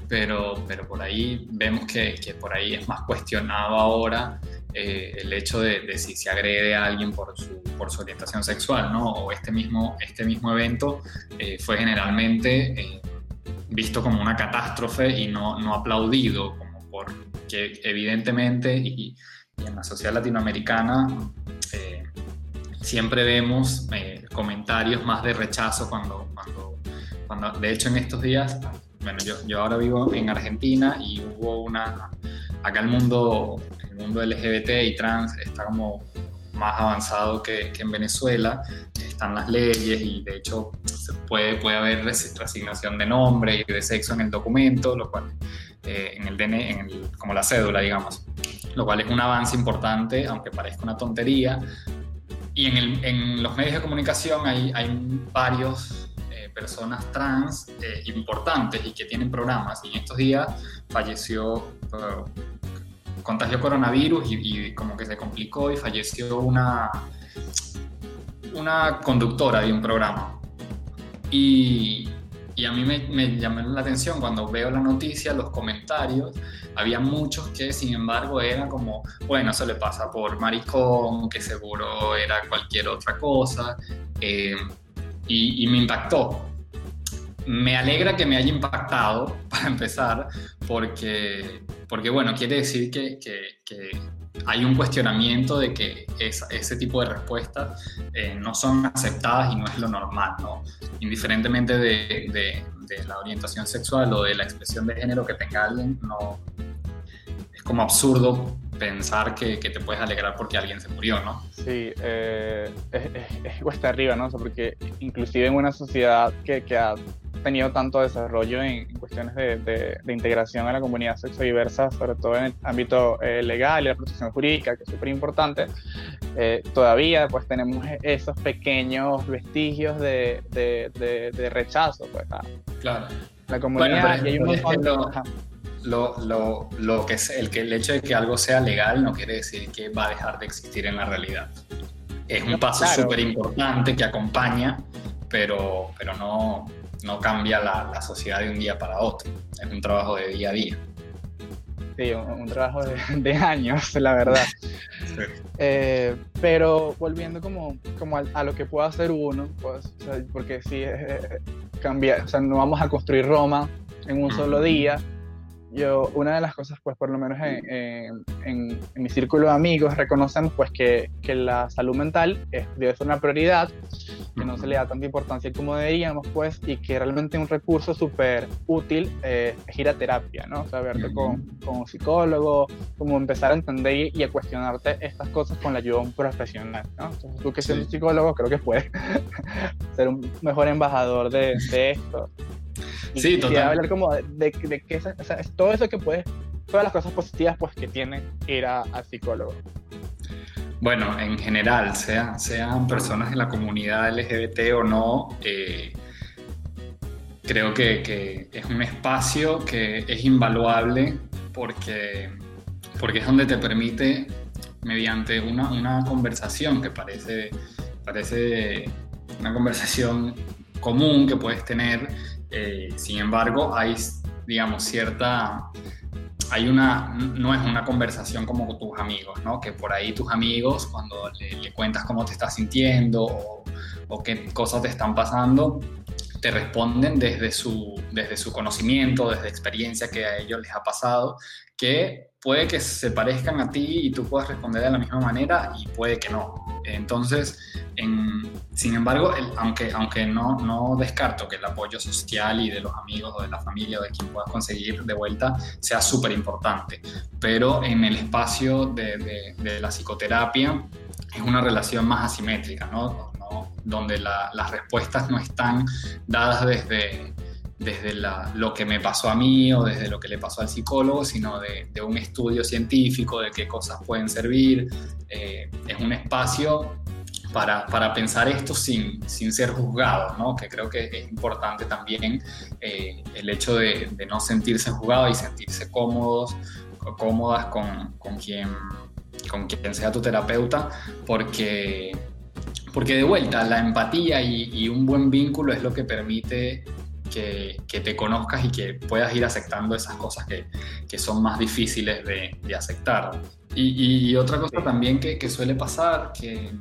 [0.08, 4.40] pero, pero por ahí vemos que, que por ahí es más cuestionado ahora
[4.74, 8.44] eh, el hecho de, de, si se agrede a alguien por su, por su orientación
[8.44, 9.12] sexual, ¿no?
[9.12, 11.02] O este mismo, este mismo evento
[11.38, 13.02] eh, fue generalmente eh,
[13.70, 19.16] visto como una catástrofe y no, no aplaudido, como porque evidentemente y,
[19.58, 21.08] y en la sociedad latinoamericana
[22.82, 26.78] siempre vemos eh, comentarios más de rechazo cuando, cuando,
[27.28, 28.60] cuando, de hecho en estos días,
[29.02, 32.10] bueno, yo, yo ahora vivo en Argentina y hubo una,
[32.64, 36.04] acá el mundo, el mundo LGBT y trans está como
[36.54, 38.62] más avanzado que, que, en Venezuela,
[38.96, 43.82] están las leyes y de hecho se puede, puede haber resignación de nombre y de
[43.82, 45.32] sexo en el documento, lo cual
[45.84, 48.26] eh, en el DNI, en el, como la cédula, digamos,
[48.76, 51.60] lo cual es un avance importante, aunque parezca una tontería,
[52.60, 54.90] y en, los medios de comunicación hay, hay
[55.32, 59.80] varios eh, personas trans eh, importantes y que tienen programas.
[59.86, 60.46] Y en estos días
[60.90, 66.92] falleció, uh, contagió coronavirus y, y, como que se complicó y falleció una,
[68.54, 70.38] una conductora de un programa.
[71.32, 72.10] Y,
[72.60, 76.36] y a mí me, llamó la atención cuando veo la noticia, los comentarios,
[76.76, 82.18] había muchos que sin embargo eran como, bueno, eso le pasa por maricón, que seguro
[82.18, 83.78] era cualquier otra cosa,
[84.20, 84.58] eh,
[85.28, 86.48] y, me impactó.
[87.46, 90.28] Me alegra que me haya impactado, para empezar,
[90.68, 93.20] porque, porque bueno, quiere decir que
[94.46, 99.56] hay un cuestionamiento de que esa, ese tipo de respuestas eh, no son aceptadas y
[99.56, 100.64] no es lo normal, ¿no?
[101.00, 102.64] Indiferentemente de, de,
[103.08, 106.40] la orientación sexual o de la expresión de género que tenga alguien, no,
[107.60, 111.44] es como absurdo pensar que, que te puedes alegrar porque alguien se murió, ¿no?
[111.52, 114.28] Sí, eh, es, es, es, cuesta arriba, ¿no?
[114.28, 116.96] O sea, porque inclusive en una sociedad que, que ha
[117.44, 122.16] tenido tanto desarrollo en, en cuestiones de, de, de, integración a la comunidad sexodiversa, sobre
[122.16, 125.68] todo en el ámbito eh, legal y la protección jurídica, que es súper importante,
[126.38, 132.08] eh, todavía pues tenemos esos pequeños vestigios de, de rechazo.
[132.14, 132.42] Pues, a
[132.80, 133.08] claro.
[133.50, 134.20] La comunidad.
[134.22, 135.12] Bueno, y hay un montón
[135.84, 139.14] lo, lo, lo, que es el, que, el hecho de que algo sea legal no
[139.14, 141.50] quiere decir que va a dejar de existir en la realidad.
[142.28, 143.04] Es un paso claro.
[143.04, 144.78] súper importante que acompaña,
[145.30, 146.68] pero, pero no,
[147.04, 149.32] no cambia la, la, sociedad de un día para otro.
[149.60, 150.78] Es un trabajo de día a día.
[151.98, 152.82] sí, un, trabajo
[153.16, 154.46] de, años, la verdad.
[155.62, 159.94] Eh, pero volviendo como, como a, lo que puede hacer uno, pues,
[160.32, 161.42] porque sí, eh,
[161.82, 163.68] cambia, o sea, no vamos a construir Roma
[164.08, 165.02] en un solo día,
[165.72, 169.96] yo, una de las cosas, pues por lo menos en, en, mi círculo de amigos,
[169.96, 173.70] reconocemos pues que, que, la salud mental es, debe ser una prioridad,
[174.36, 177.94] que no se le da tanta importancia como deberíamos, pues, y que realmente un recurso
[177.94, 180.62] súper útil eh, es ir a terapia, ¿no?
[180.62, 185.30] O sea, verte con, con, un psicólogo, como empezar a entender y, a cuestionarte estas
[185.30, 187.12] cosas con la ayuda de un profesional, ¿no?
[187.12, 188.90] Entonces, tú que eres un psicólogo, creo que puedes
[189.96, 192.30] ser un mejor embajador de, de esto.
[193.14, 193.70] Y sí, total.
[193.70, 196.26] hablar como de, de, que o sea, es todo eso que puedes,
[196.66, 199.54] todas las cosas positivas pues que tiene ir a, psicólogo.
[200.82, 205.92] Bueno, en general, sea, sean personas de la comunidad LGBT o no, eh,
[207.44, 211.18] creo que, que, es un espacio que es invaluable
[211.54, 212.30] porque,
[213.00, 214.28] porque es donde te permite,
[214.84, 217.50] mediante una, una conversación que parece,
[218.06, 218.86] parece
[219.40, 220.36] una conversación
[220.80, 222.08] común que puedes tener,
[222.52, 223.96] eh, sin embargo, hay,
[224.46, 225.70] digamos, cierta...
[226.52, 229.60] Hay una, no es una conversación como con tus amigos, ¿no?
[229.60, 233.64] Que por ahí tus amigos, cuando le, cuentas cómo te estás sintiendo o,
[234.08, 235.80] o qué cosas te están pasando,
[236.42, 241.38] te responden desde su, desde su conocimiento, desde experiencia que a ellos les ha pasado,
[241.76, 245.74] que puede que se parezcan a ti y tú puedas responder de la misma manera
[245.78, 246.82] y puede que no.
[246.86, 247.60] Entonces,
[248.74, 253.34] sin embargo, aunque, aunque no, no descarto que el apoyo social y de los amigos
[253.38, 257.02] o de la familia o de quien puedas conseguir de vuelta sea súper importante,
[257.40, 260.86] pero en el espacio de, de, la psicoterapia
[261.36, 263.29] es una relación más asimétrica, ¿no?
[263.84, 265.86] Donde las respuestas no están
[266.28, 267.34] dadas desde,
[267.78, 268.14] desde
[268.56, 271.60] lo que me pasó a mí o desde lo que le pasó al psicólogo, sino
[271.60, 274.88] de, un estudio científico de qué cosas pueden servir.
[275.30, 276.96] Eh, es un espacio
[277.54, 280.56] para, para, pensar esto sin, sin ser juzgado, ¿no?
[280.56, 282.44] que creo que es importante también
[282.80, 286.56] eh, el hecho de, de, no sentirse juzgado y sentirse cómodos
[287.18, 288.70] cómodas con, con, quien,
[289.50, 290.90] con quien sea tu terapeuta,
[291.26, 292.12] porque,
[292.94, 296.84] porque de vuelta la empatía y, y un buen vínculo es lo que permite
[297.30, 300.66] que, que, te conozcas y que puedas ir aceptando esas cosas que,
[301.08, 303.40] que son más difíciles de, de aceptar.
[303.76, 306.72] Y, y, otra cosa también que, que, suele pasar, que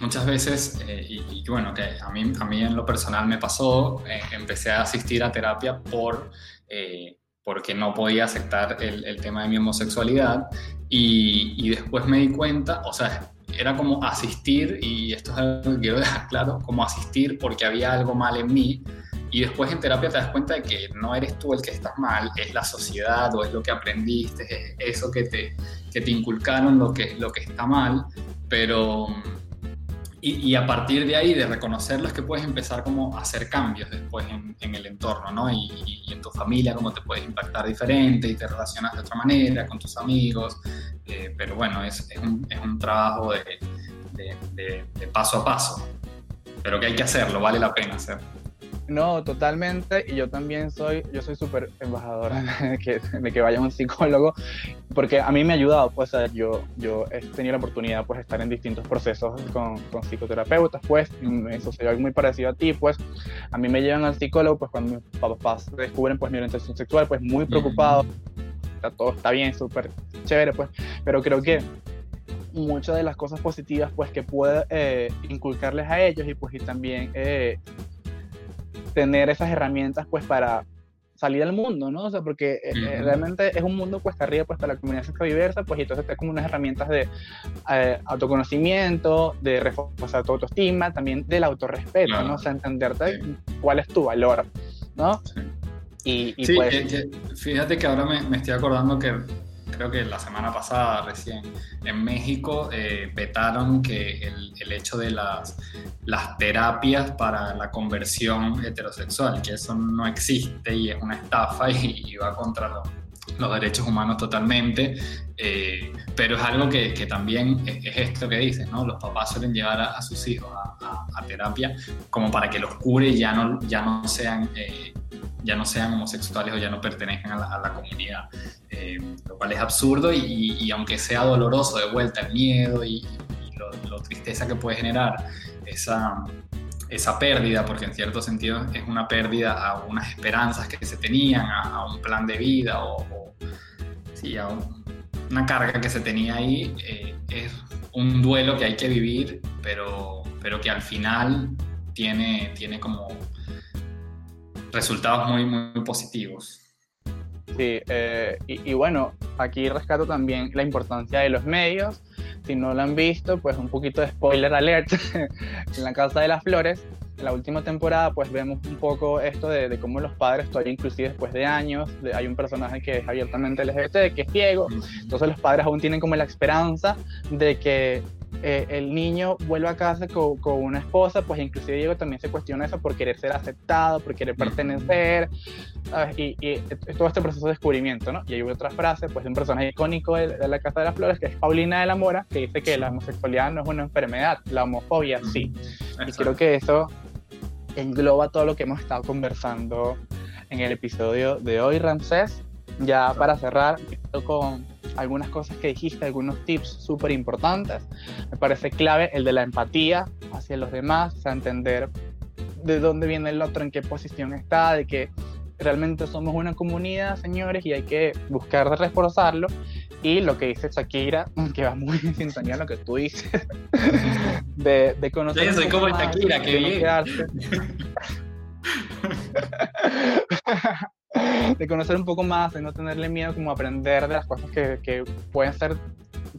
[0.00, 4.04] muchas veces, eh, y, bueno, que a mí, a mí en lo personal me pasó,
[4.06, 6.30] eh, empecé a asistir a terapia por,
[6.68, 10.48] eh, porque no podía aceptar el, el, tema de mi homosexualidad
[10.90, 15.72] y, y, después me di cuenta, o sea, era como asistir, y esto es algo
[15.74, 18.82] que quiero dejar claro, como asistir porque había algo mal en mí.
[19.30, 21.98] Y después en terapia te das cuenta de que no eres tú el que estás
[21.98, 25.56] mal, es la sociedad o es lo que aprendiste, es eso que te,
[25.92, 28.06] que te inculcaron lo que, lo que está mal.
[28.48, 29.08] Pero,
[30.20, 33.88] y, a partir de ahí, de reconocerlo, es que puedes empezar como a hacer cambios
[33.88, 34.26] después
[34.60, 35.50] en, el entorno, ¿no?
[35.50, 39.66] Y, en tu familia, cómo te puedes impactar diferente y te relacionas de otra manera
[39.66, 40.60] con tus amigos.
[41.06, 43.58] Eh, pero bueno, es, es, un, es, un, trabajo de,
[44.12, 45.88] de, de, paso a paso,
[46.62, 48.26] pero que hay que hacerlo, vale la pena hacerlo.
[48.88, 50.06] No, totalmente.
[50.08, 54.32] Y yo también soy, yo soy súper embajadora de que, de que vaya un psicólogo,
[54.94, 58.22] porque a mí me ha ayudado, pues, yo, yo he tenido la oportunidad, pues, de
[58.22, 61.10] estar en distintos procesos con, con psicoterapeutas, pues,
[61.50, 62.96] eso sería muy parecido a ti, pues,
[63.50, 67.06] a mí me llevan al psicólogo, pues, cuando mis papás descubren, pues, mi orientación sexual,
[67.06, 68.06] pues, muy preocupado,
[68.74, 69.90] está, todo está bien, súper
[70.24, 70.70] chévere, pues,
[71.04, 71.60] pero creo que
[72.54, 76.58] muchas de las cosas positivas, pues, que puede eh, inculcarles a ellos y, pues, y
[76.58, 77.10] también...
[77.12, 77.58] Eh,
[78.94, 80.64] tener esas herramientas pues para
[81.18, 82.04] salir al mundo, ¿no?
[82.04, 83.02] O sea, porque uh -huh.
[83.02, 86.16] realmente es un mundo cuesta arriba pues para la comunidad diversa, pues y entonces te
[86.16, 87.08] como unas herramientas de
[87.70, 92.28] eh, autoconocimiento, de reforzar tu autoestima, también del autorrespeto, claro.
[92.28, 92.34] ¿no?
[92.34, 93.36] O sea, entenderte sí.
[93.60, 94.46] cuál es tu valor,
[94.94, 95.20] ¿no?
[95.24, 95.40] Sí.
[96.04, 96.92] Y, y sí, pues...
[96.92, 99.12] eh, fíjate que ahora me, me estoy acordando que
[99.70, 101.42] creo que la semana pasada recién,
[101.84, 105.56] en México eh, vetaron que el, hecho de las,
[106.38, 112.34] terapias para la conversión heterosexual, que eso no existe y es una estafa y, va
[112.34, 114.96] contra los, derechos humanos totalmente,
[115.36, 118.86] eh, pero es algo que, también es, es, esto que dices, ¿no?
[118.86, 120.77] Los papás suelen llevar a sus hijos a,
[121.26, 121.76] terapia
[122.10, 124.50] como para que los cure ya no, ya no sean...
[124.54, 124.92] Eh,
[125.44, 128.28] ya no sean homosexuales o ya no pertenezcan a la, comunidad,
[128.70, 133.06] eh, lo cual es absurdo y, aunque sea doloroso de vuelta el miedo y,
[133.46, 135.14] y lo, lo, tristeza que puede generar
[135.64, 136.24] esa,
[136.88, 141.46] esa pérdida, porque en cierto sentido es una pérdida a unas esperanzas que se tenían,
[141.46, 143.34] a, un plan de vida o,
[144.14, 144.48] sí, a
[145.30, 146.74] una carga que se tenía ahí.
[146.84, 147.52] Eh, es
[147.92, 151.50] un duelo que hay que vivir, pero, pero que al final
[151.94, 153.08] tiene, tiene como
[154.72, 156.60] resultados muy, muy positivos.
[157.56, 162.02] Sí, eh, y, y, bueno, aquí rescato también la importancia de los medios.
[162.46, 166.28] Si no lo han visto, pues un poquito de spoiler alert en la Casa de
[166.28, 166.84] las Flores.
[167.22, 171.08] La última temporada, pues vemos un poco esto de, de cómo los padres, todavía inclusive
[171.08, 174.68] después de años, hay un personaje que es abiertamente LGBT, que es ciego,
[175.00, 176.96] entonces los padres aún tienen como la esperanza
[177.30, 178.02] de que
[178.42, 182.28] eh, el niño vuelve a casa con, con, una esposa, pues inclusive Diego también se
[182.28, 185.28] cuestiona eso por querer ser aceptado, por querer pertenecer,
[186.16, 186.58] Y, y,
[186.96, 188.22] todo este proceso de descubrimiento, ¿no?
[188.26, 191.18] Y hay otra frase, pues de un personaje icónico de, la Casa de las Flores,
[191.18, 194.38] que es Paulina de la Mora, que dice que la homosexualidad no es una enfermedad,
[194.50, 195.52] la homofobia sí.
[196.06, 196.88] Y creo que eso
[197.80, 199.96] engloba todo lo que hemos estado conversando
[200.50, 202.42] en el episodio de hoy, Ramsés.
[202.80, 203.78] Ya para cerrar,
[204.24, 204.66] con
[204.96, 207.82] algunas cosas que dijiste, algunos tips súper importantes.
[208.30, 211.88] Me parece clave el de la empatía hacia los demás, o entender
[212.62, 215.10] de dónde viene el otro, en qué posición está, de que
[215.58, 219.48] realmente somos una comunidad, señores, y hay que buscar reforzarlo.
[220.02, 223.30] Y lo que dice Shakira, que va muy en sintonía a lo que tú dices,
[224.56, 225.52] de, de conocer.
[225.54, 226.82] soy como Shakira, que bien.
[231.58, 234.78] de conocer un poco más, de no tenerle miedo, como aprender de las cosas que,
[234.82, 235.76] que, pueden ser,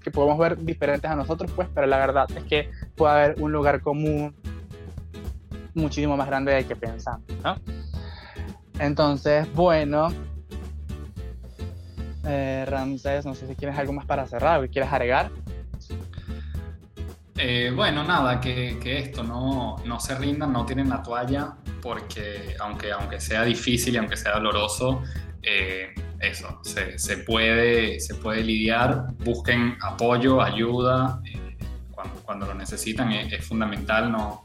[0.02, 3.52] que podemos ver diferentes a nosotros, pues, pero la verdad es que puede haber un
[3.52, 4.36] lugar común
[5.74, 7.56] muchísimo más grande del que pensamos, ¿no?
[8.80, 10.10] Entonces, bueno,
[12.26, 12.66] eh,
[13.24, 15.32] no sé si quieres algo más para cerrar, o quieres agregar.
[17.42, 22.92] Eh, bueno, nada, que, esto no, no se rindan, no tienen la toalla, porque aunque,
[22.92, 25.02] aunque sea difícil y aunque sea doloroso,
[25.42, 31.58] eh, eso, se, se, puede, se puede lidiar, busquen apoyo, ayuda, eh,
[31.92, 34.44] cuando, cuando, lo necesitan, es, fundamental, no,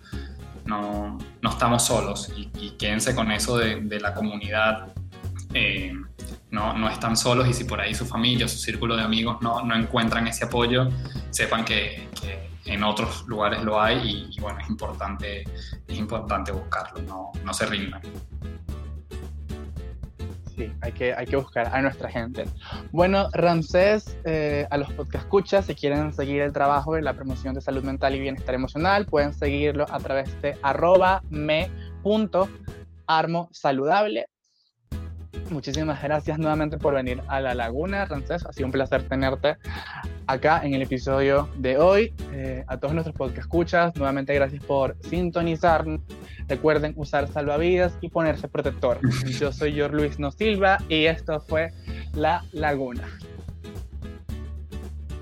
[0.64, 4.92] no, no, estamos solos y, y, quédense con eso de, de la comunidad.
[6.54, 9.64] No, no, están solos y si por ahí su familia, su círculo de amigos no,
[9.64, 10.88] no encuentran ese apoyo,
[11.30, 12.08] sepan que,
[12.66, 15.42] en otros lugares lo hay y, bueno, es importante,
[15.88, 18.00] es importante buscarlo, no, no se rindan.
[20.54, 22.44] Sí, hay que, hay que buscar a nuestra gente.
[22.92, 27.54] Bueno, Ramsés, eh, a los podcast escuchas, si quieren seguir el trabajo de la promoción
[27.54, 34.28] de salud mental y bienestar emocional, pueden seguirlo a través de arroba me.armosaludable
[35.50, 38.44] Muchísimas gracias nuevamente por venir a La Laguna, Ramsés.
[38.44, 39.56] Ha sido un placer tenerte
[40.26, 42.14] acá en el episodio de hoy.
[42.32, 45.84] Eh, a todos nuestros podcast escuchas, nuevamente gracias por sintonizar.
[46.48, 48.98] Recuerden usar salvavidas y ponerse protector.
[49.38, 51.72] Yo soy George Luis No Silva y esto fue
[52.14, 53.08] La Laguna.